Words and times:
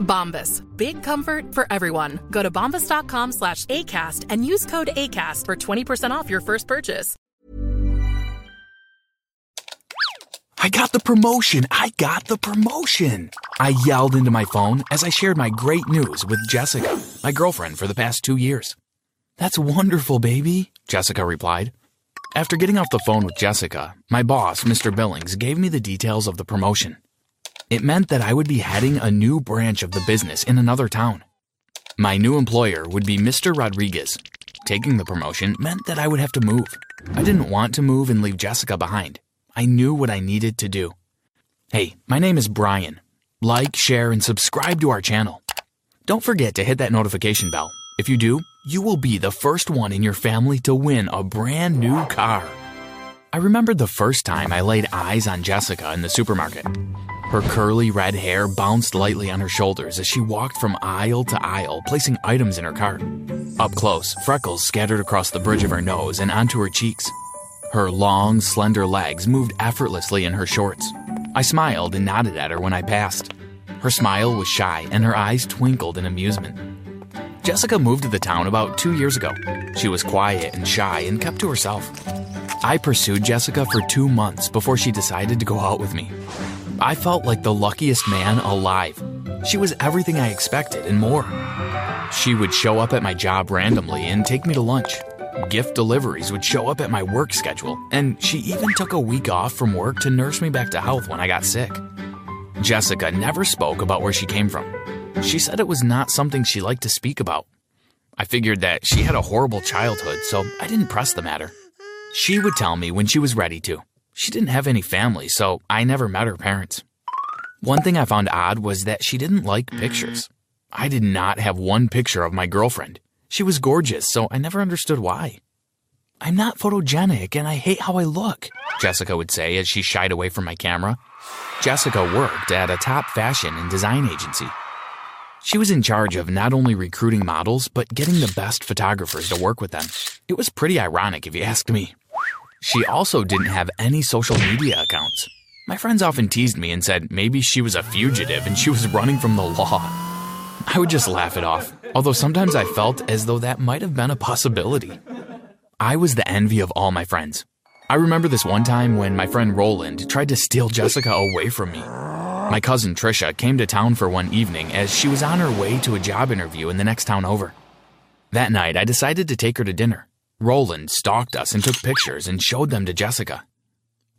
Bombas. 0.00 0.62
Big 0.76 1.02
comfort 1.02 1.54
for 1.54 1.66
everyone. 1.70 2.20
Go 2.30 2.42
to 2.42 2.50
bombas.com 2.50 3.32
slash 3.32 3.66
ACAST 3.66 4.26
and 4.28 4.44
use 4.44 4.66
code 4.66 4.90
ACAST 4.96 5.46
for 5.46 5.56
20% 5.56 6.10
off 6.10 6.28
your 6.28 6.40
first 6.40 6.66
purchase. 6.66 7.16
I 10.62 10.68
got 10.68 10.92
the 10.92 11.00
promotion! 11.00 11.64
I 11.70 11.90
got 11.96 12.26
the 12.26 12.36
promotion! 12.36 13.30
I 13.58 13.72
yelled 13.86 14.14
into 14.14 14.30
my 14.30 14.44
phone 14.44 14.82
as 14.90 15.02
I 15.02 15.08
shared 15.08 15.38
my 15.38 15.48
great 15.48 15.88
news 15.88 16.26
with 16.26 16.38
Jessica, 16.48 17.00
my 17.24 17.32
girlfriend 17.32 17.78
for 17.78 17.86
the 17.86 17.94
past 17.94 18.24
two 18.24 18.36
years. 18.36 18.76
That's 19.38 19.58
wonderful, 19.58 20.18
baby, 20.18 20.70
Jessica 20.86 21.24
replied. 21.24 21.72
After 22.34 22.56
getting 22.56 22.76
off 22.76 22.90
the 22.90 22.98
phone 23.06 23.24
with 23.24 23.36
Jessica, 23.36 23.94
my 24.10 24.22
boss, 24.22 24.64
Mr. 24.64 24.94
Billings, 24.94 25.34
gave 25.34 25.56
me 25.56 25.70
the 25.70 25.80
details 25.80 26.26
of 26.26 26.36
the 26.36 26.44
promotion. 26.44 26.98
It 27.70 27.84
meant 27.84 28.08
that 28.08 28.20
I 28.20 28.34
would 28.34 28.48
be 28.48 28.58
heading 28.58 28.98
a 28.98 29.12
new 29.12 29.40
branch 29.40 29.84
of 29.84 29.92
the 29.92 30.02
business 30.04 30.42
in 30.42 30.58
another 30.58 30.88
town. 30.88 31.22
My 31.96 32.16
new 32.16 32.36
employer 32.36 32.84
would 32.88 33.06
be 33.06 33.16
Mr. 33.16 33.56
Rodriguez. 33.56 34.18
Taking 34.66 34.96
the 34.96 35.04
promotion 35.04 35.54
meant 35.60 35.86
that 35.86 35.96
I 35.96 36.08
would 36.08 36.18
have 36.18 36.32
to 36.32 36.40
move. 36.40 36.66
I 37.14 37.22
didn't 37.22 37.48
want 37.48 37.72
to 37.76 37.82
move 37.82 38.10
and 38.10 38.22
leave 38.22 38.36
Jessica 38.36 38.76
behind. 38.76 39.20
I 39.54 39.66
knew 39.66 39.94
what 39.94 40.10
I 40.10 40.18
needed 40.18 40.58
to 40.58 40.68
do. 40.68 40.94
Hey, 41.70 41.94
my 42.08 42.18
name 42.18 42.38
is 42.38 42.48
Brian. 42.48 43.00
Like, 43.40 43.76
share, 43.76 44.10
and 44.10 44.24
subscribe 44.24 44.80
to 44.80 44.90
our 44.90 45.00
channel. 45.00 45.40
Don't 46.06 46.24
forget 46.24 46.56
to 46.56 46.64
hit 46.64 46.78
that 46.78 46.90
notification 46.90 47.52
bell. 47.52 47.70
If 48.00 48.08
you 48.08 48.16
do, 48.16 48.40
you 48.66 48.82
will 48.82 48.96
be 48.96 49.16
the 49.16 49.30
first 49.30 49.70
one 49.70 49.92
in 49.92 50.02
your 50.02 50.12
family 50.12 50.58
to 50.60 50.74
win 50.74 51.08
a 51.12 51.22
brand 51.22 51.78
new 51.78 52.04
car. 52.06 52.48
I 53.32 53.36
remembered 53.36 53.78
the 53.78 53.86
first 53.86 54.26
time 54.26 54.52
I 54.52 54.60
laid 54.60 54.88
eyes 54.92 55.28
on 55.28 55.44
Jessica 55.44 55.92
in 55.92 56.02
the 56.02 56.08
supermarket. 56.08 56.66
Her 57.30 57.42
curly 57.42 57.92
red 57.92 58.16
hair 58.16 58.48
bounced 58.48 58.92
lightly 58.92 59.30
on 59.30 59.38
her 59.38 59.48
shoulders 59.48 60.00
as 60.00 60.08
she 60.08 60.20
walked 60.20 60.56
from 60.56 60.76
aisle 60.82 61.22
to 61.26 61.40
aisle, 61.46 61.80
placing 61.86 62.16
items 62.24 62.58
in 62.58 62.64
her 62.64 62.72
cart. 62.72 63.04
Up 63.60 63.72
close, 63.76 64.14
freckles 64.24 64.64
scattered 64.64 64.98
across 64.98 65.30
the 65.30 65.38
bridge 65.38 65.62
of 65.62 65.70
her 65.70 65.80
nose 65.80 66.18
and 66.18 66.28
onto 66.28 66.58
her 66.58 66.68
cheeks. 66.68 67.08
Her 67.72 67.88
long, 67.88 68.40
slender 68.40 68.84
legs 68.84 69.28
moved 69.28 69.52
effortlessly 69.60 70.24
in 70.24 70.32
her 70.32 70.44
shorts. 70.44 70.92
I 71.36 71.42
smiled 71.42 71.94
and 71.94 72.04
nodded 72.04 72.36
at 72.36 72.50
her 72.50 72.58
when 72.58 72.72
I 72.72 72.82
passed. 72.82 73.32
Her 73.78 73.90
smile 73.90 74.34
was 74.34 74.48
shy 74.48 74.88
and 74.90 75.04
her 75.04 75.16
eyes 75.16 75.46
twinkled 75.46 75.98
in 75.98 76.06
amusement. 76.06 76.58
Jessica 77.44 77.78
moved 77.78 78.02
to 78.02 78.08
the 78.08 78.18
town 78.18 78.48
about 78.48 78.76
two 78.76 78.98
years 78.98 79.16
ago. 79.16 79.30
She 79.76 79.86
was 79.86 80.02
quiet 80.02 80.52
and 80.54 80.66
shy 80.66 81.00
and 81.02 81.20
kept 81.20 81.38
to 81.42 81.48
herself. 81.48 81.92
I 82.64 82.76
pursued 82.76 83.22
Jessica 83.22 83.66
for 83.66 83.82
two 83.82 84.08
months 84.08 84.48
before 84.48 84.76
she 84.76 84.90
decided 84.90 85.38
to 85.38 85.46
go 85.46 85.60
out 85.60 85.78
with 85.78 85.94
me. 85.94 86.10
I 86.82 86.94
felt 86.94 87.26
like 87.26 87.42
the 87.42 87.52
luckiest 87.52 88.08
man 88.08 88.38
alive. 88.38 89.02
She 89.46 89.58
was 89.58 89.74
everything 89.80 90.18
I 90.18 90.28
expected 90.28 90.86
and 90.86 90.98
more. 90.98 91.26
She 92.10 92.34
would 92.34 92.54
show 92.54 92.78
up 92.78 92.94
at 92.94 93.02
my 93.02 93.12
job 93.12 93.50
randomly 93.50 94.04
and 94.04 94.24
take 94.24 94.46
me 94.46 94.54
to 94.54 94.62
lunch. 94.62 94.94
Gift 95.50 95.74
deliveries 95.74 96.32
would 96.32 96.42
show 96.42 96.68
up 96.68 96.80
at 96.80 96.90
my 96.90 97.02
work 97.02 97.34
schedule, 97.34 97.78
and 97.92 98.22
she 98.22 98.38
even 98.38 98.72
took 98.76 98.94
a 98.94 98.98
week 98.98 99.28
off 99.28 99.52
from 99.52 99.74
work 99.74 99.98
to 100.00 100.10
nurse 100.10 100.40
me 100.40 100.48
back 100.48 100.70
to 100.70 100.80
health 100.80 101.06
when 101.06 101.20
I 101.20 101.26
got 101.26 101.44
sick. 101.44 101.70
Jessica 102.62 103.10
never 103.10 103.44
spoke 103.44 103.82
about 103.82 104.00
where 104.00 104.12
she 104.12 104.24
came 104.24 104.48
from. 104.48 104.64
She 105.22 105.38
said 105.38 105.60
it 105.60 105.68
was 105.68 105.82
not 105.82 106.10
something 106.10 106.44
she 106.44 106.62
liked 106.62 106.82
to 106.84 106.88
speak 106.88 107.20
about. 107.20 107.46
I 108.16 108.24
figured 108.24 108.62
that 108.62 108.86
she 108.86 109.02
had 109.02 109.14
a 109.14 109.22
horrible 109.22 109.60
childhood, 109.60 110.20
so 110.22 110.44
I 110.62 110.66
didn't 110.66 110.88
press 110.88 111.12
the 111.12 111.22
matter. 111.22 111.52
She 112.14 112.38
would 112.38 112.54
tell 112.56 112.76
me 112.76 112.90
when 112.90 113.04
she 113.04 113.18
was 113.18 113.36
ready 113.36 113.60
to. 113.60 113.82
She 114.12 114.30
didn't 114.30 114.48
have 114.48 114.66
any 114.66 114.82
family, 114.82 115.28
so 115.28 115.60
I 115.68 115.84
never 115.84 116.08
met 116.08 116.26
her 116.26 116.36
parents. 116.36 116.82
One 117.60 117.82
thing 117.82 117.96
I 117.96 118.04
found 118.04 118.28
odd 118.30 118.58
was 118.58 118.84
that 118.84 119.04
she 119.04 119.18
didn't 119.18 119.44
like 119.44 119.66
mm-hmm. 119.66 119.80
pictures. 119.80 120.28
I 120.72 120.88
did 120.88 121.02
not 121.02 121.38
have 121.38 121.58
one 121.58 121.88
picture 121.88 122.22
of 122.22 122.32
my 122.32 122.46
girlfriend. 122.46 123.00
She 123.28 123.42
was 123.42 123.58
gorgeous, 123.58 124.06
so 124.08 124.28
I 124.30 124.38
never 124.38 124.60
understood 124.60 124.98
why. 124.98 125.38
I'm 126.20 126.36
not 126.36 126.58
photogenic 126.58 127.34
and 127.34 127.48
I 127.48 127.54
hate 127.54 127.80
how 127.80 127.96
I 127.96 128.04
look, 128.04 128.48
Jessica 128.80 129.16
would 129.16 129.30
say 129.30 129.56
as 129.56 129.68
she 129.68 129.80
shied 129.80 130.12
away 130.12 130.28
from 130.28 130.44
my 130.44 130.54
camera. 130.54 130.98
Jessica 131.62 132.02
worked 132.02 132.50
at 132.50 132.70
a 132.70 132.76
top 132.76 133.06
fashion 133.10 133.54
and 133.56 133.70
design 133.70 134.06
agency. 134.06 134.46
She 135.42 135.56
was 135.56 135.70
in 135.70 135.80
charge 135.80 136.16
of 136.16 136.28
not 136.28 136.52
only 136.52 136.74
recruiting 136.74 137.24
models, 137.24 137.68
but 137.68 137.94
getting 137.94 138.20
the 138.20 138.32
best 138.36 138.64
photographers 138.64 139.30
to 139.30 139.42
work 139.42 139.60
with 139.60 139.70
them. 139.70 139.84
It 140.28 140.36
was 140.36 140.50
pretty 140.50 140.78
ironic 140.78 141.26
if 141.26 141.34
you 141.34 141.42
asked 141.42 141.70
me. 141.70 141.94
She 142.62 142.84
also 142.84 143.24
didn't 143.24 143.46
have 143.46 143.70
any 143.78 144.02
social 144.02 144.38
media 144.38 144.82
accounts. 144.82 145.28
My 145.66 145.76
friends 145.76 146.02
often 146.02 146.28
teased 146.28 146.58
me 146.58 146.72
and 146.72 146.84
said 146.84 147.10
maybe 147.10 147.40
she 147.40 147.62
was 147.62 147.74
a 147.74 147.82
fugitive 147.82 148.46
and 148.46 148.56
she 148.56 148.70
was 148.70 148.86
running 148.88 149.18
from 149.18 149.36
the 149.36 149.42
law. 149.42 149.80
I 150.66 150.74
would 150.76 150.90
just 150.90 151.08
laugh 151.08 151.36
it 151.36 151.44
off, 151.44 151.72
although 151.94 152.12
sometimes 152.12 152.54
I 152.54 152.64
felt 152.64 153.08
as 153.10 153.24
though 153.24 153.38
that 153.38 153.60
might 153.60 153.82
have 153.82 153.94
been 153.94 154.10
a 154.10 154.16
possibility. 154.16 154.98
I 155.78 155.96
was 155.96 156.14
the 156.14 156.28
envy 156.28 156.60
of 156.60 156.70
all 156.72 156.90
my 156.90 157.04
friends. 157.04 157.46
I 157.88 157.94
remember 157.94 158.28
this 158.28 158.44
one 158.44 158.62
time 158.62 158.98
when 158.98 159.16
my 159.16 159.26
friend 159.26 159.56
Roland 159.56 160.08
tried 160.10 160.28
to 160.28 160.36
steal 160.36 160.68
Jessica 160.68 161.10
away 161.10 161.48
from 161.48 161.72
me. 161.72 161.80
My 161.80 162.60
cousin 162.60 162.94
Trisha 162.94 163.34
came 163.36 163.56
to 163.58 163.66
town 163.66 163.94
for 163.94 164.08
one 164.08 164.32
evening 164.34 164.70
as 164.72 164.94
she 164.94 165.08
was 165.08 165.22
on 165.22 165.38
her 165.38 165.50
way 165.50 165.78
to 165.80 165.94
a 165.94 166.00
job 166.00 166.30
interview 166.30 166.68
in 166.68 166.76
the 166.76 166.84
next 166.84 167.06
town 167.06 167.24
over. 167.24 167.54
That 168.32 168.52
night, 168.52 168.76
I 168.76 168.84
decided 168.84 169.28
to 169.28 169.36
take 169.36 169.58
her 169.58 169.64
to 169.64 169.72
dinner. 169.72 170.06
Roland 170.42 170.90
stalked 170.90 171.36
us 171.36 171.52
and 171.52 171.62
took 171.62 171.82
pictures 171.82 172.26
and 172.26 172.42
showed 172.42 172.70
them 172.70 172.86
to 172.86 172.94
Jessica. 172.94 173.44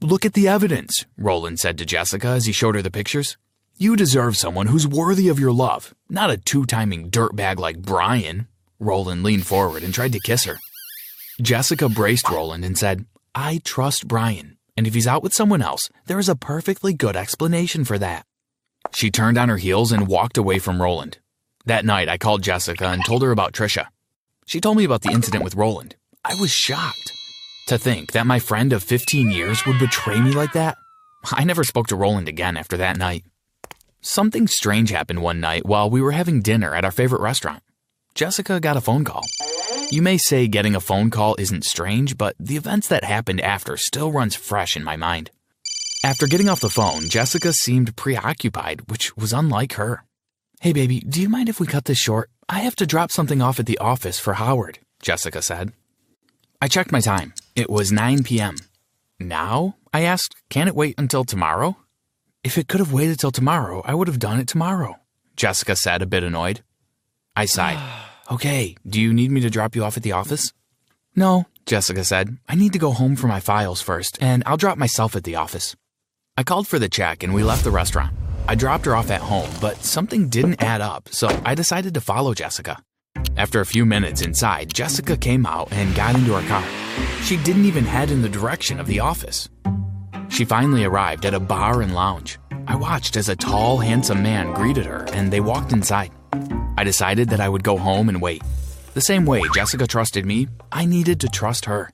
Look 0.02 0.24
at 0.24 0.34
the 0.34 0.48
evidence, 0.48 1.04
Roland 1.18 1.60
said 1.60 1.80
to 1.80 1.86
Jessica 1.86 2.28
as 2.28 2.46
he 2.46 2.52
showed 2.52 2.76
her 2.76 2.84
the 2.84 2.92
pictures. 2.92 3.38
You 3.76 3.96
deserve 3.96 4.38
someone 4.38 4.68
who's 4.68 4.88
worthy 4.88 5.30
of 5.30 5.40
your 5.40 5.52
love, 5.52 5.96
not 6.10 6.30
a 6.30 6.38
two 6.38 6.68
timing 6.68 7.10
dirtbag 7.10 7.58
like 7.58 7.82
Brian. 7.82 8.48
Roland 8.80 9.24
leaned 9.24 9.48
forward 9.48 9.82
and 9.82 9.92
tried 9.92 10.14
to 10.14 10.20
kiss 10.20 10.44
her. 10.44 10.60
Jessica 11.42 11.90
braced 11.90 12.30
Roland 12.30 12.64
and 12.64 12.78
said, 12.78 13.06
I 13.34 13.60
trust 13.64 14.08
Brian, 14.08 14.60
and 14.78 14.86
if 14.86 14.94
he's 14.94 15.08
out 15.08 15.24
with 15.24 15.34
someone 15.34 15.64
else, 15.64 15.90
there 16.06 16.20
is 16.20 16.30
a 16.30 16.36
perfectly 16.36 16.94
good 16.94 17.16
explanation 17.16 17.84
for 17.84 17.98
that. 17.98 18.28
She 18.94 19.10
turned 19.10 19.40
on 19.40 19.50
her 19.50 19.58
heels 19.58 19.92
and 19.92 20.08
walked 20.08 20.38
away 20.38 20.60
from 20.60 20.84
Roland. 20.84 21.18
That 21.66 21.84
night, 21.84 22.10
I 22.10 22.20
called 22.20 22.44
Jessica 22.44 22.90
and 22.90 23.04
told 23.04 23.24
her 23.24 23.32
about 23.32 23.54
Trisha. 23.54 23.88
She 24.46 24.62
told 24.62 24.78
me 24.78 24.84
about 24.84 25.02
the 25.02 25.12
incident 25.12 25.44
with 25.44 25.56
Roland. 25.56 25.96
I 26.24 26.36
was 26.36 26.52
shocked. 26.52 27.14
To 27.68 27.78
think 27.78 28.12
that 28.12 28.28
my 28.28 28.38
friend 28.38 28.74
of 28.74 28.84
15 28.84 29.32
years 29.32 29.66
would 29.66 29.80
betray 29.80 30.20
me 30.22 30.32
like 30.32 30.54
that? 30.54 30.78
I 31.32 31.44
never 31.44 31.64
spoke 31.64 31.88
to 31.88 31.96
Roland 31.96 32.28
again 32.28 32.58
after 32.58 32.78
that 32.78 32.98
night. 32.98 33.24
Something 34.02 34.48
strange 34.48 34.92
happened 34.92 35.22
one 35.24 35.40
night 35.40 35.66
while 35.66 35.90
we 35.90 36.02
were 36.02 36.12
having 36.12 36.42
dinner 36.42 36.76
at 36.76 36.86
our 36.86 36.92
favorite 36.92 37.22
restaurant. 37.22 37.64
Jessica 38.14 38.60
got 38.60 38.78
a 38.78 38.82
phone 38.82 39.04
call. 39.04 39.24
You 39.90 40.02
may 40.02 40.18
say 40.18 40.48
getting 40.48 40.76
a 40.76 40.80
phone 40.80 41.10
call 41.10 41.36
isn't 41.40 41.66
strange, 41.66 42.18
but 42.18 42.36
the 42.40 42.56
events 42.56 42.88
that 42.90 43.04
happened 43.04 43.42
after 43.42 43.76
still 43.78 44.12
runs 44.12 44.36
fresh 44.36 44.76
in 44.76 44.84
my 44.84 44.96
mind. 44.98 45.32
After 46.04 46.28
getting 46.28 46.50
off 46.50 46.60
the 46.60 46.70
phone, 46.70 47.10
Jessica 47.10 47.52
seemed 47.52 47.96
preoccupied, 47.96 48.90
which 48.90 49.16
was 49.18 49.34
unlike 49.34 49.74
her. 49.74 50.04
Hey, 50.60 50.74
baby, 50.74 51.00
do 51.00 51.22
you 51.22 51.30
mind 51.30 51.50
if 51.50 51.60
we 51.60 51.68
cut 51.68 51.86
this 51.86 51.98
short? 51.98 52.30
I 52.48 52.60
have 52.60 52.76
to 52.78 52.86
drop 52.88 53.12
something 53.12 53.42
off 53.42 53.60
at 53.60 53.66
the 53.66 53.78
office 53.80 54.20
for 54.20 54.34
Howard, 54.34 54.80
Jessica 55.02 55.42
said. 55.42 55.74
I 56.64 56.68
checked 56.68 56.92
my 56.92 57.00
time. 57.00 57.34
It 57.56 57.72
was 57.72 57.92
9 57.92 58.22
p.m. 58.22 58.56
Now? 59.20 59.78
I 59.92 60.04
asked, 60.04 60.36
can 60.52 60.68
it 60.68 60.76
wait 60.76 60.94
until 61.00 61.24
tomorrow? 61.26 61.76
If 62.44 62.56
it 62.56 62.68
could 62.68 62.80
have 62.80 62.94
waited 62.94 63.20
till 63.20 63.32
tomorrow, 63.32 63.82
I 63.84 63.96
would 63.96 64.08
have 64.08 64.20
done 64.20 64.40
it 64.40 64.48
tomorrow, 64.48 64.98
Jessica 65.36 65.76
said, 65.76 66.04
a 66.04 66.06
bit 66.06 66.24
annoyed. 66.24 66.62
I 67.36 67.46
sighed. 67.46 67.80
okay, 68.32 68.76
do 68.86 69.02
you 69.02 69.12
need 69.12 69.32
me 69.32 69.42
to 69.42 69.50
drop 69.50 69.76
you 69.76 69.84
off 69.84 69.98
at 69.98 70.04
the 70.04 70.12
office? 70.12 70.54
No, 71.16 71.46
Jessica 71.66 72.04
said. 72.04 72.38
I 72.48 72.54
need 72.54 72.74
to 72.74 72.80
go 72.80 72.92
home 72.92 73.16
for 73.16 73.26
my 73.26 73.40
files 73.40 73.82
first, 73.82 74.20
and 74.22 74.44
I'll 74.46 74.56
drop 74.56 74.78
myself 74.78 75.16
at 75.16 75.24
the 75.24 75.38
office. 75.38 75.76
I 76.38 76.44
called 76.44 76.68
for 76.68 76.78
the 76.78 76.90
check 76.90 77.24
and 77.24 77.34
we 77.34 77.44
left 77.44 77.64
the 77.64 77.72
restaurant. 77.72 78.16
I 78.48 78.54
dropped 78.54 78.86
her 78.86 78.96
off 78.96 79.10
at 79.10 79.22
home, 79.22 79.50
but 79.60 79.84
something 79.84 80.30
didn't 80.30 80.62
add 80.62 80.82
up, 80.82 81.10
so 81.10 81.28
I 81.44 81.56
decided 81.56 81.96
to 81.96 82.02
follow 82.02 82.36
Jessica. 82.36 82.84
After 83.38 83.60
a 83.60 83.66
few 83.66 83.86
minutes 83.86 84.22
inside, 84.22 84.74
Jessica 84.74 85.18
came 85.18 85.46
out 85.46 85.72
and 85.72 85.96
got 85.96 86.16
into 86.16 86.34
her 86.34 86.48
car. 86.48 86.66
She 87.24 87.38
didn't 87.38 87.66
even 87.66 87.86
head 87.86 88.12
in 88.12 88.22
the 88.22 88.30
direction 88.30 88.80
of 88.80 88.88
the 88.88 89.00
office. 89.00 89.50
She 90.30 90.46
finally 90.46 90.84
arrived 90.84 91.26
at 91.26 91.34
a 91.34 91.40
bar 91.40 91.82
and 91.82 91.94
lounge. 91.94 92.40
I 92.68 92.76
watched 92.76 93.18
as 93.18 93.30
a 93.30 93.36
tall, 93.36 93.80
handsome 93.80 94.24
man 94.24 94.54
greeted 94.54 94.86
her 94.86 95.06
and 95.14 95.32
they 95.32 95.40
walked 95.40 95.74
inside. 95.74 96.12
I 96.78 96.84
decided 96.84 97.30
that 97.30 97.42
I 97.42 97.50
would 97.50 97.64
go 97.64 97.78
home 97.78 98.10
and 98.10 98.22
wait. 98.22 98.44
The 98.94 99.02
same 99.02 99.26
way 99.26 99.42
Jessica 99.54 99.88
trusted 99.88 100.26
me, 100.26 100.48
I 100.72 100.86
needed 100.86 101.20
to 101.22 101.28
trust 101.28 101.66
her. 101.66 101.92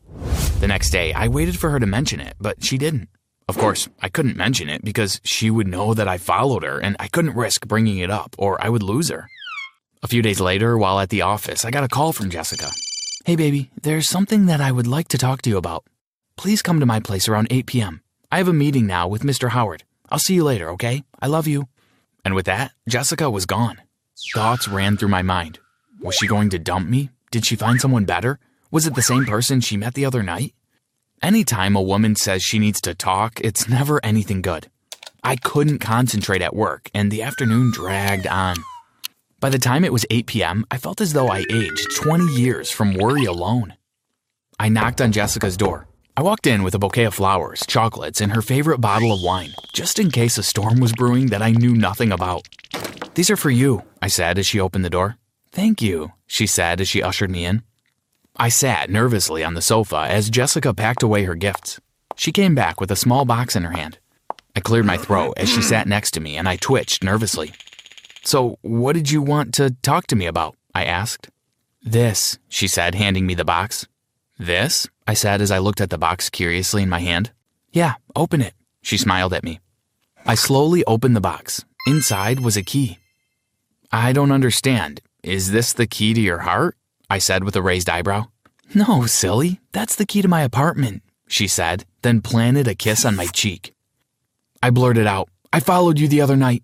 The 0.59 0.67
next 0.67 0.89
day, 0.89 1.13
I 1.13 1.27
waited 1.27 1.57
for 1.57 1.69
her 1.69 1.79
to 1.79 1.85
mention 1.85 2.19
it, 2.19 2.35
but 2.39 2.63
she 2.63 2.77
didn't. 2.77 3.09
Of 3.47 3.57
course, 3.57 3.87
I 4.01 4.09
couldn't 4.09 4.35
mention 4.35 4.67
it 4.67 4.83
because 4.83 5.21
she 5.23 5.49
would 5.49 5.67
know 5.67 5.93
that 5.93 6.07
I 6.07 6.17
followed 6.17 6.63
her 6.63 6.79
and 6.79 6.95
I 6.99 7.07
couldn't 7.07 7.35
risk 7.35 7.65
bringing 7.65 7.99
it 7.99 8.11
up 8.11 8.35
or 8.37 8.63
I 8.63 8.69
would 8.69 8.83
lose 8.83 9.09
her. 9.09 9.29
A 10.03 10.07
few 10.07 10.21
days 10.21 10.39
later, 10.39 10.77
while 10.77 10.99
at 10.99 11.09
the 11.09 11.23
office, 11.23 11.65
I 11.65 11.71
got 11.71 11.83
a 11.83 11.87
call 11.87 12.13
from 12.13 12.29
Jessica. 12.29 12.69
Hey, 13.25 13.35
baby, 13.35 13.71
there's 13.81 14.07
something 14.07 14.45
that 14.45 14.61
I 14.61 14.71
would 14.71 14.87
like 14.87 15.07
to 15.09 15.17
talk 15.17 15.41
to 15.41 15.49
you 15.49 15.57
about. 15.57 15.85
Please 16.35 16.61
come 16.61 16.79
to 16.79 16.85
my 16.85 16.99
place 16.99 17.27
around 17.27 17.47
8 17.49 17.65
p.m. 17.65 18.01
I 18.31 18.37
have 18.37 18.47
a 18.47 18.53
meeting 18.53 18.85
now 18.85 19.07
with 19.07 19.23
Mr. 19.23 19.49
Howard. 19.49 19.83
I'll 20.09 20.19
see 20.19 20.35
you 20.35 20.43
later, 20.43 20.69
okay? 20.71 21.03
I 21.19 21.27
love 21.27 21.47
you. 21.47 21.67
And 22.23 22.35
with 22.35 22.45
that, 22.45 22.73
Jessica 22.87 23.29
was 23.29 23.45
gone. 23.47 23.81
Thoughts 24.35 24.67
ran 24.67 24.97
through 24.97 25.09
my 25.09 25.23
mind. 25.23 25.59
Was 25.99 26.15
she 26.15 26.27
going 26.27 26.49
to 26.51 26.59
dump 26.59 26.87
me? 26.87 27.09
Did 27.31 27.45
she 27.45 27.55
find 27.55 27.81
someone 27.81 28.05
better? 28.05 28.39
Was 28.69 28.85
it 28.85 28.95
the 28.95 29.01
same 29.01 29.25
person 29.25 29.61
she 29.61 29.77
met 29.77 29.95
the 29.95 30.05
other 30.05 30.21
night? 30.21 30.53
Anytime 31.21 31.75
a 31.75 31.81
woman 31.81 32.15
says 32.15 32.43
she 32.43 32.59
needs 32.59 32.79
to 32.81 32.93
talk, 32.93 33.41
it's 33.41 33.67
never 33.67 33.99
anything 34.05 34.43
good. 34.43 34.69
I 35.23 35.37
couldn't 35.37 35.79
concentrate 35.79 36.43
at 36.43 36.55
work, 36.55 36.91
and 36.93 37.11
the 37.11 37.23
afternoon 37.23 37.71
dragged 37.71 38.27
on. 38.27 38.57
By 39.39 39.49
the 39.49 39.59
time 39.59 39.85
it 39.85 39.93
was 39.93 40.05
8 40.09 40.25
p.m., 40.25 40.65
I 40.71 40.77
felt 40.77 40.99
as 40.99 41.13
though 41.13 41.27
I 41.27 41.45
aged 41.51 41.95
20 41.95 42.33
years 42.33 42.71
from 42.71 42.95
worry 42.95 43.25
alone. 43.25 43.75
I 44.59 44.67
knocked 44.69 44.99
on 44.99 45.11
Jessica's 45.11 45.55
door. 45.55 45.87
I 46.15 46.23
walked 46.23 46.47
in 46.47 46.63
with 46.63 46.73
a 46.73 46.79
bouquet 46.79 47.03
of 47.03 47.13
flowers, 47.13 47.63
chocolates, 47.67 48.19
and 48.19 48.31
her 48.31 48.41
favorite 48.41 48.81
bottle 48.81 49.13
of 49.13 49.21
wine, 49.21 49.53
just 49.73 49.99
in 49.99 50.09
case 50.09 50.39
a 50.39 50.43
storm 50.43 50.79
was 50.79 50.91
brewing 50.91 51.27
that 51.27 51.43
I 51.43 51.51
knew 51.51 51.75
nothing 51.75 52.11
about. 52.11 52.47
These 53.13 53.29
are 53.29 53.37
for 53.37 53.51
you, 53.51 53.83
I 54.01 54.07
said 54.07 54.39
as 54.39 54.47
she 54.47 54.59
opened 54.59 54.83
the 54.83 54.89
door. 54.89 55.17
Thank 55.51 55.83
you, 55.83 56.13
she 56.25 56.47
said 56.47 56.81
as 56.81 56.87
she 56.87 57.03
ushered 57.03 57.29
me 57.29 57.45
in. 57.45 57.61
I 58.37 58.49
sat 58.49 58.89
nervously 58.89 59.43
on 59.43 59.53
the 59.53 59.61
sofa 59.61 60.07
as 60.09 60.31
Jessica 60.31 60.73
packed 60.73 61.03
away 61.03 61.25
her 61.25 61.35
gifts. 61.35 61.79
She 62.15 62.31
came 62.31 62.55
back 62.55 62.81
with 62.81 62.89
a 62.89 62.95
small 62.95 63.23
box 63.23 63.55
in 63.55 63.63
her 63.63 63.77
hand. 63.77 63.99
I 64.55 64.61
cleared 64.61 64.87
my 64.87 64.97
throat 64.97 65.35
as 65.37 65.47
she 65.47 65.61
sat 65.61 65.87
next 65.87 66.11
to 66.11 66.19
me 66.19 66.37
and 66.37 66.49
I 66.49 66.55
twitched 66.55 67.03
nervously. 67.03 67.53
So, 68.27 68.57
what 68.61 68.91
did 68.91 69.09
you 69.09 69.21
want 69.21 69.53
to 69.53 69.77
talk 69.81 70.05
to 70.07 70.15
me 70.17 70.25
about? 70.25 70.57
I 70.75 70.83
asked. 70.83 71.29
This, 71.81 72.37
she 72.49 72.67
said, 72.67 72.93
handing 72.93 73.25
me 73.25 73.35
the 73.35 73.45
box. 73.45 73.87
This? 74.37 74.85
I 75.07 75.13
said 75.13 75.39
as 75.39 75.49
I 75.49 75.59
looked 75.59 75.79
at 75.79 75.91
the 75.91 75.97
box 75.97 76.29
curiously 76.29 76.83
in 76.83 76.89
my 76.89 76.99
hand. 76.99 77.31
Yeah, 77.71 77.93
open 78.17 78.41
it. 78.41 78.53
She 78.81 78.97
smiled 78.97 79.33
at 79.33 79.45
me. 79.45 79.61
I 80.25 80.35
slowly 80.35 80.83
opened 80.83 81.15
the 81.15 81.21
box. 81.21 81.63
Inside 81.87 82.41
was 82.41 82.57
a 82.57 82.63
key. 82.63 82.97
I 83.93 84.11
don't 84.11 84.33
understand. 84.33 84.99
Is 85.23 85.51
this 85.51 85.71
the 85.71 85.87
key 85.87 86.13
to 86.13 86.19
your 86.19 86.39
heart? 86.39 86.75
I 87.09 87.19
said 87.19 87.45
with 87.45 87.55
a 87.55 87.61
raised 87.61 87.89
eyebrow. 87.89 88.25
No, 88.75 89.05
silly. 89.05 89.61
That's 89.71 89.95
the 89.95 90.05
key 90.05 90.21
to 90.21 90.27
my 90.27 90.41
apartment, 90.41 91.01
she 91.29 91.47
said, 91.47 91.85
then 92.01 92.19
planted 92.19 92.67
a 92.67 92.75
kiss 92.75 93.05
on 93.05 93.15
my 93.15 93.27
cheek. 93.27 93.73
I 94.61 94.69
blurted 94.69 95.07
out, 95.07 95.29
I 95.53 95.61
followed 95.61 95.97
you 95.97 96.09
the 96.09 96.19
other 96.19 96.35
night. 96.35 96.63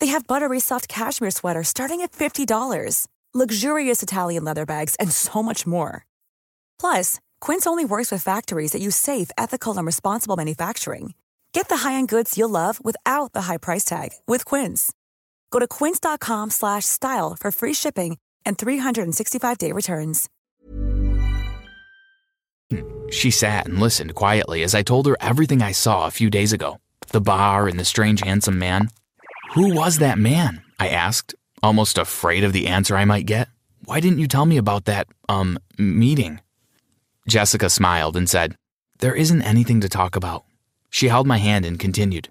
They 0.00 0.08
have 0.08 0.26
buttery 0.26 0.58
soft 0.60 0.88
cashmere 0.88 1.30
sweaters 1.30 1.68
starting 1.68 2.00
at 2.00 2.12
$50, 2.12 3.06
luxurious 3.32 4.02
Italian 4.02 4.42
leather 4.44 4.66
bags, 4.66 4.96
and 4.96 5.12
so 5.12 5.40
much 5.42 5.66
more. 5.66 6.04
Plus, 6.80 7.20
Quince 7.40 7.66
only 7.66 7.84
works 7.84 8.10
with 8.10 8.24
factories 8.24 8.72
that 8.72 8.82
use 8.82 8.96
safe, 8.96 9.30
ethical, 9.38 9.76
and 9.76 9.86
responsible 9.86 10.36
manufacturing. 10.36 11.14
Get 11.52 11.68
the 11.68 11.88
high-end 11.88 12.08
goods 12.08 12.36
you'll 12.36 12.48
love 12.48 12.84
without 12.84 13.32
the 13.34 13.42
high 13.42 13.58
price 13.58 13.84
tag 13.84 14.10
with 14.26 14.44
Quince. 14.44 14.92
Go 15.52 15.60
to 15.60 15.68
quince.com/style 15.68 17.36
for 17.40 17.50
free 17.52 17.74
shipping 17.74 18.18
and 18.46 18.56
365-day 18.56 19.72
returns. 19.72 20.28
She 23.10 23.30
sat 23.30 23.66
and 23.66 23.80
listened 23.80 24.14
quietly 24.14 24.62
as 24.62 24.74
I 24.74 24.82
told 24.82 25.06
her 25.06 25.16
everything 25.20 25.60
I 25.62 25.72
saw 25.72 26.06
a 26.06 26.10
few 26.10 26.30
days 26.30 26.52
ago 26.52 26.78
the 27.12 27.20
bar 27.20 27.66
and 27.68 27.78
the 27.78 27.84
strange 27.84 28.20
handsome 28.20 28.58
man. 28.58 28.88
Who 29.54 29.74
was 29.74 29.98
that 29.98 30.16
man? 30.16 30.62
I 30.78 30.88
asked, 30.88 31.34
almost 31.60 31.98
afraid 31.98 32.44
of 32.44 32.52
the 32.52 32.68
answer 32.68 32.94
I 32.96 33.04
might 33.04 33.26
get. 33.26 33.48
Why 33.84 33.98
didn't 33.98 34.20
you 34.20 34.28
tell 34.28 34.46
me 34.46 34.56
about 34.56 34.84
that, 34.84 35.08
um, 35.28 35.58
meeting? 35.76 36.40
Jessica 37.26 37.68
smiled 37.68 38.16
and 38.16 38.30
said, 38.30 38.54
There 39.00 39.14
isn't 39.14 39.42
anything 39.42 39.80
to 39.80 39.88
talk 39.88 40.14
about. 40.14 40.44
She 40.88 41.08
held 41.08 41.26
my 41.26 41.38
hand 41.38 41.66
and 41.66 41.80
continued, 41.80 42.28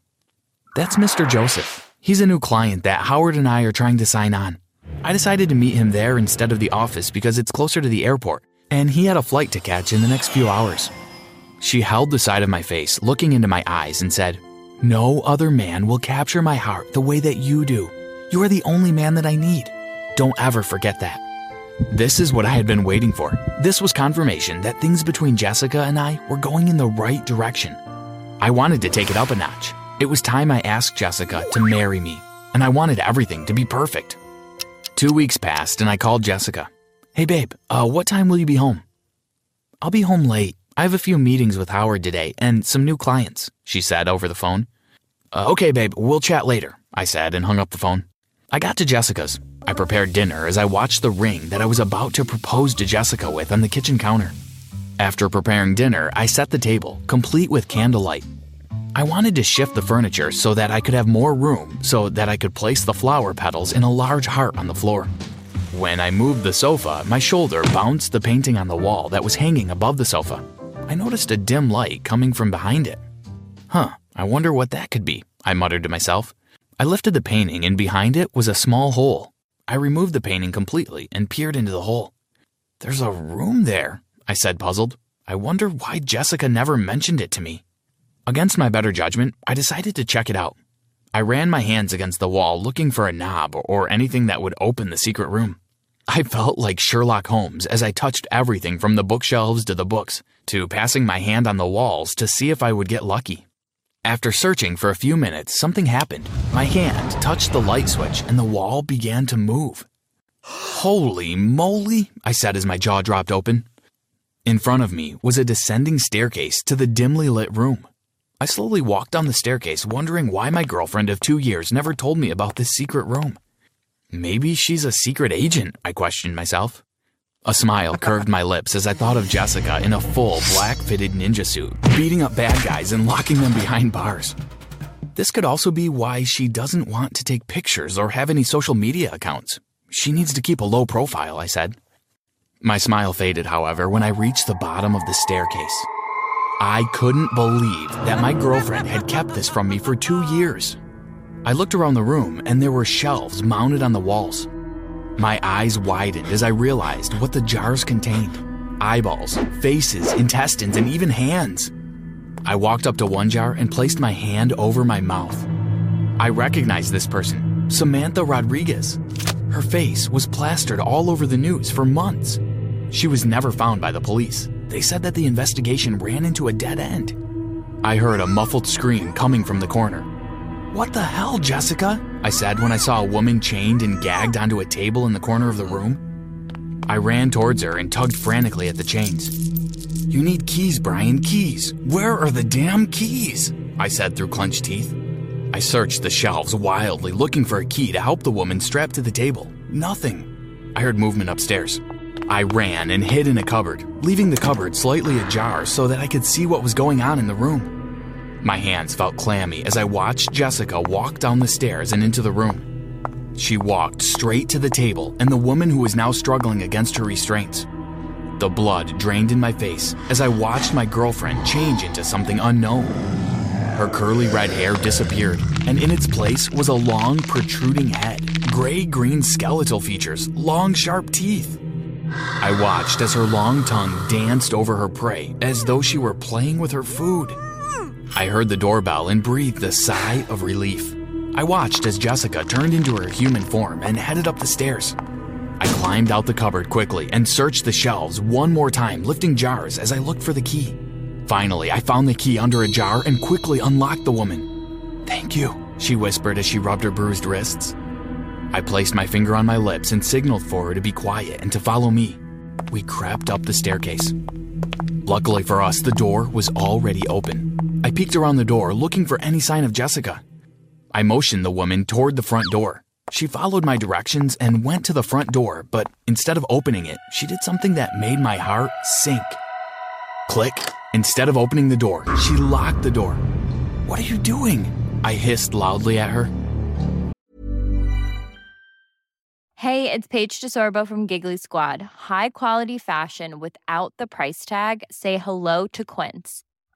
That's 0.78 0.96
Mr. 0.96 1.30
Joseph. 1.30 1.94
He's 2.00 2.22
a 2.22 2.26
new 2.26 2.40
client 2.40 2.84
that 2.84 3.02
Howard 3.02 3.36
and 3.36 3.50
I 3.50 3.64
are 3.64 3.74
trying 3.74 3.98
to 3.98 4.06
sign 4.06 4.34
on. 4.34 4.58
I 5.04 5.12
decided 5.12 5.50
to 5.50 5.56
meet 5.56 5.76
him 5.76 5.92
there 5.92 6.18
instead 6.18 6.54
of 6.54 6.60
the 6.60 6.72
office 6.72 7.12
because 7.12 7.38
it's 7.38 7.52
closer 7.52 7.82
to 7.82 7.90
the 7.90 8.06
airport, 8.06 8.46
and 8.72 8.90
he 8.90 9.06
had 9.06 9.18
a 9.18 9.22
flight 9.22 9.52
to 9.52 9.60
catch 9.60 9.92
in 9.92 10.02
the 10.02 10.08
next 10.08 10.30
few 10.30 10.48
hours. 10.48 10.90
She 11.60 11.82
held 11.82 12.12
the 12.12 12.20
side 12.20 12.44
of 12.44 12.50
my 12.50 12.62
face, 12.62 13.02
looking 13.02 13.34
into 13.34 13.50
my 13.50 13.62
eyes, 13.68 14.02
and 14.02 14.14
said, 14.14 14.40
No 14.82 15.20
other 15.22 15.52
man 15.52 15.88
will 15.88 16.00
capture 16.00 16.42
my 16.42 16.56
heart 16.56 16.94
the 16.94 17.02
way 17.02 17.20
that 17.20 17.36
you 17.36 17.66
do. 17.66 17.92
You 18.32 18.42
are 18.44 18.48
the 18.48 18.64
only 18.64 18.94
man 18.94 19.14
that 19.16 19.26
I 19.26 19.36
need. 19.36 19.70
Don't 20.16 20.40
ever 20.40 20.64
forget 20.64 21.02
that. 21.02 21.20
This 21.92 22.18
is 22.22 22.32
what 22.32 22.46
I 22.46 22.52
had 22.52 22.66
been 22.66 22.86
waiting 22.86 23.12
for. 23.12 23.38
This 23.62 23.82
was 23.82 23.92
confirmation 23.92 24.62
that 24.62 24.80
things 24.80 25.04
between 25.04 25.36
Jessica 25.36 25.84
and 25.84 26.00
I 26.00 26.18
were 26.30 26.38
going 26.38 26.70
in 26.70 26.78
the 26.78 26.88
right 26.88 27.26
direction. 27.26 27.76
I 28.40 28.52
wanted 28.52 28.82
to 28.84 28.90
take 28.90 29.10
it 29.10 29.18
up 29.18 29.32
a 29.32 29.36
notch. 29.36 29.74
It 30.00 30.06
was 30.06 30.22
time 30.22 30.50
I 30.50 30.62
asked 30.62 30.96
Jessica 30.96 31.44
to 31.52 31.60
marry 31.60 32.00
me, 32.00 32.18
and 32.54 32.64
I 32.64 32.70
wanted 32.70 33.00
everything 33.00 33.46
to 33.48 33.54
be 33.54 33.66
perfect. 33.66 34.16
Two 34.96 35.12
weeks 35.12 35.36
passed, 35.36 35.82
and 35.82 35.90
I 35.90 35.98
called 35.98 36.24
Jessica. 36.24 36.70
Hey, 37.14 37.26
babe, 37.26 37.52
uh, 37.70 37.86
what 37.86 38.08
time 38.08 38.30
will 38.30 38.38
you 38.38 38.46
be 38.46 38.56
home? 38.56 38.84
I'll 39.82 39.92
be 39.92 40.04
home 40.04 40.24
late. 40.24 40.56
I 40.80 40.84
have 40.84 40.94
a 40.94 40.98
few 40.98 41.18
meetings 41.18 41.58
with 41.58 41.68
Howard 41.68 42.04
today 42.04 42.34
and 42.38 42.66
some 42.66 42.86
new 42.86 42.96
clients, 42.96 43.52
she 43.66 43.82
said 43.82 44.08
over 44.08 44.30
the 44.30 44.34
phone. 44.34 44.68
Uh, 45.34 45.52
okay, 45.52 45.74
babe, 45.74 45.92
we'll 45.98 46.22
chat 46.22 46.46
later, 46.46 46.78
I 46.94 47.04
said 47.04 47.34
and 47.34 47.44
hung 47.44 47.60
up 47.60 47.72
the 47.72 47.78
phone. 47.78 48.06
I 48.50 48.60
got 48.60 48.78
to 48.78 48.86
Jessica's. 48.86 49.42
I 49.68 49.74
prepared 49.74 50.14
dinner 50.14 50.48
as 50.48 50.58
I 50.58 50.64
watched 50.64 51.02
the 51.02 51.12
ring 51.12 51.50
that 51.50 51.62
I 51.62 51.66
was 51.66 51.82
about 51.82 52.14
to 52.14 52.24
propose 52.24 52.74
to 52.76 52.86
Jessica 52.86 53.30
with 53.30 53.52
on 53.52 53.60
the 53.60 53.68
kitchen 53.68 53.98
counter. 53.98 54.32
After 55.00 55.28
preparing 55.28 55.76
dinner, 55.76 56.12
I 56.14 56.28
set 56.28 56.50
the 56.50 56.58
table, 56.58 57.02
complete 57.08 57.50
with 57.50 57.68
candlelight. 57.68 58.24
I 58.96 59.04
wanted 59.04 59.36
to 59.36 59.44
shift 59.44 59.76
the 59.76 59.82
furniture 59.82 60.32
so 60.32 60.54
that 60.54 60.72
I 60.72 60.80
could 60.80 60.94
have 60.94 61.08
more 61.08 61.36
room 61.36 61.80
so 61.82 62.08
that 62.08 62.30
I 62.30 62.38
could 62.38 62.56
place 62.56 62.86
the 62.86 62.94
flower 62.94 63.34
petals 63.34 63.74
in 63.74 63.84
a 63.84 63.92
large 63.92 64.28
heart 64.28 64.58
on 64.58 64.68
the 64.68 64.80
floor. 64.82 65.08
When 65.74 66.00
I 66.00 66.10
moved 66.10 66.44
the 66.44 66.54
sofa, 66.54 67.04
my 67.06 67.20
shoulder 67.20 67.64
bounced 67.74 68.14
the 68.14 68.22
painting 68.22 68.56
on 68.56 68.70
the 68.70 68.78
wall 68.78 69.10
that 69.10 69.26
was 69.26 69.36
hanging 69.36 69.72
above 69.72 69.98
the 69.98 70.06
sofa. 70.06 70.42
I 70.90 70.96
noticed 70.96 71.30
a 71.30 71.38
dim 71.38 71.70
light 71.70 72.04
coming 72.04 72.34
from 72.34 72.50
behind 72.50 72.88
it. 72.88 72.98
Huh, 73.68 73.92
I 74.16 74.24
wonder 74.24 74.52
what 74.52 74.72
that 74.72 74.90
could 74.90 75.06
be, 75.06 75.24
I 75.46 75.54
muttered 75.54 75.84
to 75.84 75.90
myself. 75.90 76.34
I 76.80 76.84
lifted 76.84 77.14
the 77.14 77.22
painting, 77.22 77.64
and 77.64 77.78
behind 77.78 78.18
it 78.18 78.34
was 78.34 78.48
a 78.48 78.56
small 78.56 78.94
hole. 78.94 79.32
I 79.68 79.76
removed 79.76 80.14
the 80.14 80.20
painting 80.20 80.52
completely 80.52 81.08
and 81.12 81.30
peered 81.30 81.56
into 81.56 81.72
the 81.72 81.84
hole. 81.84 82.14
There's 82.80 83.02
a 83.02 83.12
room 83.12 83.66
there, 83.66 84.02
I 84.28 84.34
said, 84.34 84.58
puzzled. 84.58 84.98
I 85.28 85.36
wonder 85.36 85.70
why 85.70 86.00
Jessica 86.00 86.50
never 86.50 86.76
mentioned 86.76 87.22
it 87.22 87.30
to 87.32 87.42
me. 87.42 87.64
Against 88.26 88.58
my 88.58 88.70
better 88.70 88.92
judgment, 88.92 89.36
I 89.46 89.54
decided 89.54 89.96
to 89.96 90.06
check 90.06 90.28
it 90.28 90.36
out. 90.36 90.58
I 91.14 91.22
ran 91.22 91.52
my 91.52 91.60
hands 91.60 91.94
against 91.94 92.20
the 92.20 92.28
wall 92.28 92.60
looking 92.60 92.90
for 92.90 93.08
a 93.08 93.14
knob 93.14 93.56
or 93.66 93.92
anything 93.92 94.26
that 94.26 94.42
would 94.42 94.56
open 94.60 94.90
the 94.90 94.98
secret 94.98 95.30
room. 95.30 95.60
I 96.12 96.24
felt 96.24 96.58
like 96.58 96.80
Sherlock 96.80 97.28
Holmes 97.28 97.68
as 97.68 97.84
I 97.84 97.92
touched 97.92 98.26
everything 98.32 98.80
from 98.80 98.96
the 98.96 99.04
bookshelves 99.04 99.64
to 99.66 99.76
the 99.76 99.86
books 99.86 100.24
to 100.48 100.68
passing 100.68 101.06
my 101.06 101.20
hand 101.20 101.46
on 101.46 101.58
the 101.58 101.68
walls 101.68 102.16
to 102.16 102.26
see 102.26 102.50
if 102.50 102.64
I 102.64 102.74
would 102.74 102.88
get 102.88 103.06
lucky. 103.06 103.46
After 104.04 104.32
searching 104.32 104.76
for 104.76 104.90
a 104.90 104.96
few 104.96 105.16
minutes, 105.16 105.60
something 105.60 105.86
happened. 105.86 106.28
My 106.52 106.64
hand 106.64 107.12
touched 107.22 107.52
the 107.52 107.62
light 107.62 107.90
switch 107.90 108.24
and 108.24 108.40
the 108.40 108.44
wall 108.44 108.82
began 108.82 109.28
to 109.28 109.38
move. 109.38 109.88
Holy 110.42 111.36
moly, 111.36 112.10
I 112.24 112.32
said 112.32 112.58
as 112.58 112.66
my 112.66 112.80
jaw 112.80 113.04
dropped 113.04 113.32
open. 113.32 113.70
In 114.46 114.58
front 114.58 114.82
of 114.82 114.92
me 114.92 115.16
was 115.22 115.38
a 115.38 115.46
descending 115.46 116.00
staircase 116.00 116.64
to 116.64 116.76
the 116.76 116.88
dimly 116.88 117.30
lit 117.30 117.56
room. 117.56 117.88
I 118.42 118.46
slowly 118.46 118.82
walked 118.82 119.12
down 119.12 119.28
the 119.28 119.34
staircase, 119.34 119.86
wondering 119.86 120.32
why 120.32 120.50
my 120.50 120.64
girlfriend 120.64 121.12
of 121.12 121.20
two 121.20 121.38
years 121.38 121.72
never 121.72 121.94
told 121.94 122.18
me 122.18 122.32
about 122.32 122.56
this 122.56 122.72
secret 122.72 123.06
room. 123.06 123.38
Maybe 124.12 124.56
she's 124.56 124.86
a 124.86 124.92
secret 124.92 125.32
agent, 125.32 125.76
I 125.86 125.94
questioned 125.94 126.36
myself. 126.36 126.84
A 127.46 127.54
smile 127.54 127.96
curved 127.96 128.28
my 128.28 128.42
lips 128.42 128.74
as 128.74 128.88
I 128.88 128.94
thought 128.94 129.18
of 129.18 129.30
Jessica 129.30 129.80
in 129.84 129.94
a 129.94 130.02
full 130.02 130.42
black 130.54 130.78
fitted 130.78 131.12
ninja 131.12 131.46
suit, 131.46 131.72
beating 131.96 132.24
up 132.24 132.36
bad 132.36 132.64
guys 132.66 132.92
and 132.92 133.06
locking 133.06 133.40
them 133.40 133.54
behind 133.54 133.92
bars. 133.92 134.36
This 135.14 135.30
could 135.30 135.46
also 135.46 135.70
be 135.70 135.90
why 135.90 136.24
she 136.24 136.48
doesn't 136.48 136.88
want 136.88 137.14
to 137.16 137.24
take 137.24 137.46
pictures 137.46 138.00
or 138.00 138.10
have 138.10 138.32
any 138.32 138.42
social 138.42 138.74
media 138.74 139.12
accounts. 139.14 139.60
She 139.92 140.12
needs 140.12 140.34
to 140.34 140.42
keep 140.42 140.60
a 140.62 140.66
low 140.66 140.88
profile, 140.88 141.38
I 141.38 141.46
said. 141.46 141.76
My 142.62 142.80
smile 142.80 143.14
faded, 143.14 143.46
however, 143.46 143.88
when 143.88 144.02
I 144.02 144.10
reached 144.10 144.48
the 144.48 144.56
bottom 144.56 144.96
of 144.96 145.06
the 145.06 145.14
staircase. 145.14 145.86
I 146.60 146.84
couldn't 146.94 147.34
believe 147.36 147.92
that 148.06 148.22
my 148.22 148.34
girlfriend 148.34 148.88
had 148.88 149.08
kept 149.08 149.30
this 149.30 149.48
from 149.48 149.70
me 149.70 149.78
for 149.78 149.96
two 149.96 150.24
years. 150.34 150.78
I 151.46 151.54
looked 151.54 151.74
around 151.74 151.94
the 151.94 152.04
room 152.04 152.42
and 152.46 152.62
there 152.62 152.72
were 152.72 152.86
shelves 152.86 153.42
mounted 153.42 153.82
on 153.82 153.94
the 153.94 154.00
walls. 154.00 154.48
My 155.18 155.40
eyes 155.42 155.80
widened 155.80 156.28
as 156.28 156.44
I 156.44 156.50
realized 156.50 157.20
what 157.20 157.32
the 157.32 157.42
jars 157.42 157.84
contained 157.84 158.38
eyeballs, 158.82 159.38
faces, 159.62 160.14
intestines, 160.14 160.78
and 160.78 160.88
even 160.88 161.10
hands. 161.10 161.72
I 162.46 162.56
walked 162.56 162.88
up 162.88 162.98
to 162.98 163.06
one 163.06 163.30
jar 163.30 163.52
and 163.52 163.72
placed 163.72 164.00
my 164.00 164.12
hand 164.12 164.54
over 164.54 164.86
my 164.86 165.02
mouth. 165.02 165.38
I 166.20 166.30
recognized 166.30 166.92
this 166.92 167.08
person, 167.08 167.70
Samantha 167.70 168.24
Rodriguez. 168.24 169.00
Her 169.52 169.62
face 169.62 170.10
was 170.10 170.28
plastered 170.28 170.80
all 170.80 171.10
over 171.10 171.26
the 171.26 171.38
news 171.38 171.70
for 171.70 171.86
months. 171.86 172.40
She 172.92 173.08
was 173.08 173.26
never 173.26 173.52
found 173.52 173.82
by 173.82 173.92
the 173.92 174.02
police. 174.02 174.48
They 174.68 174.82
said 174.82 175.04
that 175.04 175.16
the 175.16 175.26
investigation 175.26 175.98
ran 175.98 176.26
into 176.26 176.48
a 176.48 176.54
dead 176.54 176.80
end. 176.80 177.16
I 177.84 177.98
heard 177.98 178.20
a 178.20 178.28
muffled 178.28 178.68
scream 178.68 179.14
coming 179.14 179.44
from 179.44 179.60
the 179.60 179.68
corner. 179.68 180.06
What 180.74 180.94
the 180.94 181.02
hell, 181.02 181.40
Jessica? 181.40 182.00
I 182.22 182.30
said 182.30 182.60
when 182.60 182.72
I 182.72 182.78
saw 182.78 183.02
a 183.02 183.06
woman 183.06 183.42
chained 183.42 183.82
and 183.82 184.00
gagged 184.02 184.38
onto 184.38 184.60
a 184.60 184.66
table 184.66 185.08
in 185.08 185.14
the 185.14 185.20
corner 185.20 185.50
of 185.50 185.58
the 185.58 185.66
room. 185.66 186.82
I 186.88 186.98
ran 186.98 187.32
towards 187.32 187.64
her 187.64 187.78
and 187.78 187.92
tugged 187.92 188.16
frantically 188.16 188.68
at 188.68 188.78
the 188.78 188.84
chains. 188.84 189.36
You 190.06 190.22
need 190.22 190.46
keys, 190.46 190.80
Brian, 190.80 191.22
keys. 191.22 191.74
Where 191.74 192.18
are 192.18 192.30
the 192.30 192.44
damn 192.44 192.86
keys? 192.86 193.52
I 193.80 193.88
said 193.88 194.16
through 194.16 194.28
clenched 194.28 194.66
teeth. 194.66 194.94
I 195.56 195.60
searched 195.60 196.04
the 196.04 196.10
shelves 196.12 196.54
wildly, 196.54 197.14
looking 197.14 197.46
for 197.46 197.58
a 197.58 197.66
key 197.66 197.92
to 197.92 198.00
help 198.00 198.22
the 198.22 198.32
woman 198.32 198.60
strapped 198.60 198.94
to 198.96 199.02
the 199.02 199.12
table. 199.12 199.52
Nothing. 199.70 200.74
I 200.76 200.82
heard 200.82 201.00
movement 201.00 201.32
upstairs. 201.32 201.82
I 202.30 202.44
ran 202.44 202.92
and 202.92 203.04
hid 203.04 203.28
in 203.28 203.40
a 203.40 203.44
cupboard, 203.44 203.84
leaving 204.06 204.30
the 204.30 204.38
cupboard 204.38 204.76
slightly 204.76 205.18
ajar 205.18 205.66
so 205.66 205.88
that 205.88 206.00
I 206.00 206.06
could 206.06 206.26
see 206.26 206.46
what 206.46 206.62
was 206.62 206.76
going 206.76 207.02
on 207.02 207.18
in 207.18 207.26
the 207.26 207.34
room. 207.34 207.79
My 208.42 208.56
hands 208.56 208.96
felt 208.96 209.18
clammy 209.18 209.66
as 209.66 209.76
I 209.76 209.84
watched 209.84 210.32
Jessica 210.32 210.80
walk 210.82 211.20
down 211.20 211.40
the 211.40 211.48
stairs 211.48 211.92
and 211.92 212.02
into 212.02 212.22
the 212.22 212.32
room. 212.32 213.34
She 213.36 213.58
walked 213.58 214.02
straight 214.02 214.48
to 214.50 214.60
the 214.60 214.70
table 214.70 215.14
and 215.20 215.30
the 215.30 215.38
woman 215.38 215.70
who 215.70 215.80
was 215.80 215.96
now 215.96 216.12
struggling 216.12 216.64
against 216.64 216.96
her 216.98 217.04
restraints. 217.04 217.68
The 218.40 218.50
blood 218.50 218.98
drained 218.98 219.34
in 219.34 219.42
my 219.42 219.52
face 219.52 219.94
as 220.10 220.22
I 220.22 220.30
watched 220.30 220.74
my 220.74 220.86
girlfriend 220.86 221.46
change 221.46 221.84
into 221.84 222.02
something 222.06 222.40
unknown. 222.40 222.86
Her 223.76 223.90
curly 223.90 224.28
red 224.28 224.50
hair 224.50 224.74
disappeared, 224.76 225.42
and 225.68 225.82
in 225.82 225.92
its 225.92 226.08
place 226.08 226.50
was 226.50 226.70
a 226.70 226.74
long, 226.74 227.18
protruding 227.18 227.90
head, 227.90 228.22
gray 228.52 228.86
green 228.86 229.22
skeletal 229.22 229.82
features, 229.82 230.30
long, 230.30 230.74
sharp 230.74 231.12
teeth. 231.12 231.60
I 232.42 232.58
watched 232.62 233.02
as 233.02 233.14
her 233.14 233.24
long 233.24 233.66
tongue 233.66 234.08
danced 234.08 234.54
over 234.54 234.78
her 234.78 234.90
prey 234.90 235.36
as 235.42 235.66
though 235.66 235.82
she 235.82 235.98
were 235.98 236.14
playing 236.14 236.58
with 236.58 236.72
her 236.72 236.84
food. 236.84 237.34
I 238.16 238.26
heard 238.26 238.50
the 238.50 238.58
doorbell 238.58 239.10
and 239.10 239.24
breathed 239.24 239.64
a 239.64 239.72
sigh 239.72 240.26
of 240.30 240.44
relief. 240.44 240.96
I 241.36 241.44
watched 241.44 241.86
as 241.86 241.98
Jessica 241.98 242.44
turned 242.44 242.74
into 242.74 242.96
her 242.98 243.08
human 243.08 243.42
form 243.42 243.82
and 243.84 243.96
headed 243.96 244.28
up 244.28 244.40
the 244.40 244.48
stairs. 244.48 244.96
I 245.62 245.68
climbed 245.68 246.12
out 246.12 246.26
the 246.26 246.34
cupboard 246.34 246.70
quickly 246.70 247.10
and 247.14 247.28
searched 247.28 247.66
the 247.66 247.72
shelves 247.72 248.20
one 248.20 248.52
more 248.52 248.72
time, 248.72 249.04
lifting 249.04 249.36
jars 249.36 249.78
as 249.78 249.92
I 249.92 250.00
looked 250.00 250.24
for 250.24 250.34
the 250.34 250.42
key. 250.42 250.78
Finally, 251.28 251.72
I 251.72 251.80
found 251.80 252.08
the 252.08 252.14
key 252.14 252.40
under 252.40 252.64
a 252.64 252.68
jar 252.68 253.04
and 253.06 253.22
quickly 253.22 253.60
unlocked 253.60 254.06
the 254.06 254.12
woman. 254.12 255.06
Thank 255.06 255.36
you, 255.36 255.56
she 255.78 255.96
whispered 255.96 256.38
as 256.38 256.46
she 256.46 256.60
rubbed 256.60 256.84
her 256.84 256.92
bruised 256.92 257.26
wrists. 257.26 257.76
I 258.52 258.62
placed 258.62 258.96
my 258.96 259.06
finger 259.06 259.36
on 259.36 259.46
my 259.46 259.58
lips 259.58 259.92
and 259.92 260.04
signaled 260.04 260.44
for 260.44 260.66
her 260.68 260.74
to 260.74 260.82
be 260.82 260.92
quiet 260.92 261.42
and 261.42 261.52
to 261.52 261.60
follow 261.60 261.92
me. 261.92 262.18
We 262.72 262.82
crept 262.82 263.30
up 263.30 263.46
the 263.46 263.54
staircase. 263.54 264.14
Luckily 265.04 265.44
for 265.44 265.62
us, 265.62 265.82
the 265.82 265.92
door 265.92 266.28
was 266.28 266.50
already 266.50 267.08
open. 267.08 267.49
I 267.90 267.92
peeked 267.92 268.16
around 268.16 268.36
the 268.36 268.46
door 268.46 268.72
looking 268.72 269.08
for 269.08 269.20
any 269.20 269.40
sign 269.40 269.64
of 269.64 269.74
Jessica. 269.74 270.22
I 270.94 271.02
motioned 271.02 271.44
the 271.44 271.50
woman 271.50 271.86
toward 271.86 272.16
the 272.16 272.22
front 272.22 272.46
door. 272.52 272.84
She 273.10 273.26
followed 273.26 273.66
my 273.66 273.78
directions 273.78 274.36
and 274.36 274.64
went 274.64 274.86
to 274.86 274.94
the 274.94 275.02
front 275.02 275.32
door, 275.32 275.66
but 275.72 275.92
instead 276.06 276.38
of 276.38 276.46
opening 276.52 276.86
it, 276.86 277.00
she 277.12 277.26
did 277.26 277.42
something 277.42 277.74
that 277.74 277.98
made 277.98 278.20
my 278.20 278.38
heart 278.38 278.70
sink. 278.84 279.24
Click. 280.30 280.54
Instead 280.94 281.30
of 281.30 281.36
opening 281.36 281.68
the 281.68 281.76
door, 281.76 282.06
she 282.18 282.36
locked 282.36 282.84
the 282.84 282.92
door. 282.92 283.16
What 283.88 283.98
are 283.98 284.10
you 284.14 284.20
doing? 284.20 284.72
I 285.04 285.16
hissed 285.16 285.56
loudly 285.56 285.98
at 285.98 286.12
her. 286.12 286.30
Hey, 289.56 289.92
it's 289.92 290.06
Paige 290.06 290.40
DeSorbo 290.40 290.88
from 290.88 291.08
Giggly 291.08 291.38
Squad. 291.38 291.82
High 291.82 292.30
quality 292.30 292.78
fashion 292.78 293.40
without 293.40 293.96
the 293.98 294.06
price 294.06 294.46
tag? 294.46 294.84
Say 294.92 295.18
hello 295.18 295.66
to 295.74 295.84
Quince. 295.84 296.44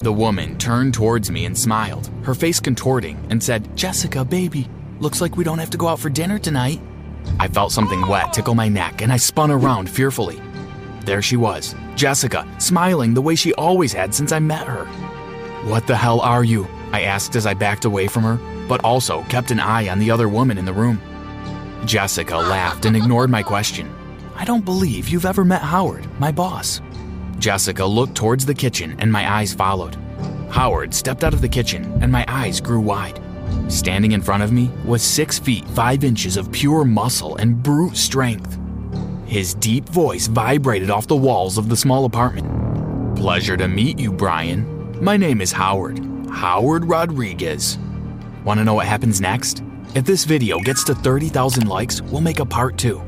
The 0.00 0.12
woman 0.12 0.56
turned 0.58 0.94
towards 0.94 1.28
me 1.28 1.44
and 1.44 1.58
smiled, 1.58 2.08
her 2.22 2.32
face 2.32 2.60
contorting, 2.60 3.18
and 3.30 3.42
said, 3.42 3.76
Jessica, 3.76 4.24
baby, 4.24 4.68
looks 5.00 5.20
like 5.20 5.36
we 5.36 5.42
don't 5.42 5.58
have 5.58 5.70
to 5.70 5.76
go 5.76 5.88
out 5.88 5.98
for 5.98 6.08
dinner 6.08 6.38
tonight. 6.38 6.80
I 7.40 7.48
felt 7.48 7.72
something 7.72 8.06
wet 8.06 8.32
tickle 8.32 8.54
my 8.54 8.68
neck 8.68 9.02
and 9.02 9.12
I 9.12 9.16
spun 9.16 9.50
around 9.50 9.90
fearfully. 9.90 10.40
There 11.04 11.20
she 11.20 11.36
was, 11.36 11.74
Jessica, 11.96 12.46
smiling 12.60 13.12
the 13.12 13.20
way 13.20 13.34
she 13.34 13.52
always 13.54 13.92
had 13.92 14.14
since 14.14 14.30
I 14.30 14.38
met 14.38 14.68
her. 14.68 14.84
What 15.68 15.88
the 15.88 15.96
hell 15.96 16.20
are 16.20 16.44
you? 16.44 16.68
I 16.92 17.02
asked 17.02 17.34
as 17.34 17.44
I 17.44 17.54
backed 17.54 17.84
away 17.84 18.06
from 18.06 18.22
her, 18.22 18.38
but 18.68 18.84
also 18.84 19.24
kept 19.24 19.50
an 19.50 19.58
eye 19.58 19.88
on 19.88 19.98
the 19.98 20.12
other 20.12 20.28
woman 20.28 20.58
in 20.58 20.64
the 20.64 20.72
room. 20.72 21.02
Jessica 21.86 22.36
laughed 22.36 22.84
and 22.84 22.96
ignored 22.96 23.30
my 23.30 23.42
question. 23.42 23.92
I 24.36 24.44
don't 24.44 24.64
believe 24.64 25.08
you've 25.08 25.26
ever 25.26 25.44
met 25.44 25.62
Howard, 25.62 26.06
my 26.20 26.30
boss. 26.30 26.80
Jessica 27.38 27.84
looked 27.84 28.14
towards 28.14 28.44
the 28.44 28.54
kitchen 28.54 28.96
and 28.98 29.10
my 29.10 29.30
eyes 29.30 29.54
followed. 29.54 29.96
Howard 30.50 30.92
stepped 30.92 31.24
out 31.24 31.34
of 31.34 31.40
the 31.40 31.48
kitchen 31.48 31.98
and 32.02 32.10
my 32.10 32.24
eyes 32.26 32.60
grew 32.60 32.80
wide. 32.80 33.20
Standing 33.68 34.12
in 34.12 34.22
front 34.22 34.42
of 34.42 34.52
me 34.52 34.70
was 34.84 35.02
six 35.02 35.38
feet 35.38 35.66
five 35.68 36.04
inches 36.04 36.36
of 36.36 36.50
pure 36.50 36.84
muscle 36.84 37.36
and 37.36 37.62
brute 37.62 37.96
strength. 37.96 38.58
His 39.26 39.54
deep 39.54 39.88
voice 39.88 40.26
vibrated 40.26 40.90
off 40.90 41.06
the 41.06 41.16
walls 41.16 41.58
of 41.58 41.68
the 41.68 41.76
small 41.76 42.04
apartment. 42.06 43.16
Pleasure 43.16 43.56
to 43.56 43.68
meet 43.68 43.98
you, 43.98 44.12
Brian. 44.12 45.02
My 45.02 45.16
name 45.16 45.40
is 45.40 45.52
Howard. 45.52 45.98
Howard 46.30 46.86
Rodriguez. 46.86 47.78
Want 48.44 48.58
to 48.58 48.64
know 48.64 48.74
what 48.74 48.86
happens 48.86 49.20
next? 49.20 49.62
If 49.94 50.04
this 50.04 50.24
video 50.24 50.58
gets 50.60 50.82
to 50.84 50.94
30,000 50.94 51.68
likes, 51.68 52.00
we'll 52.02 52.20
make 52.20 52.40
a 52.40 52.46
part 52.46 52.78
two. 52.78 53.00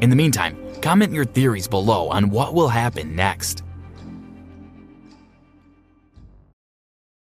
In 0.00 0.10
the 0.10 0.16
meantime, 0.16 0.56
comment 0.80 1.12
your 1.12 1.24
theories 1.24 1.68
below 1.68 2.08
on 2.08 2.30
what 2.30 2.54
will 2.54 2.68
happen 2.68 3.14
next. 3.14 3.62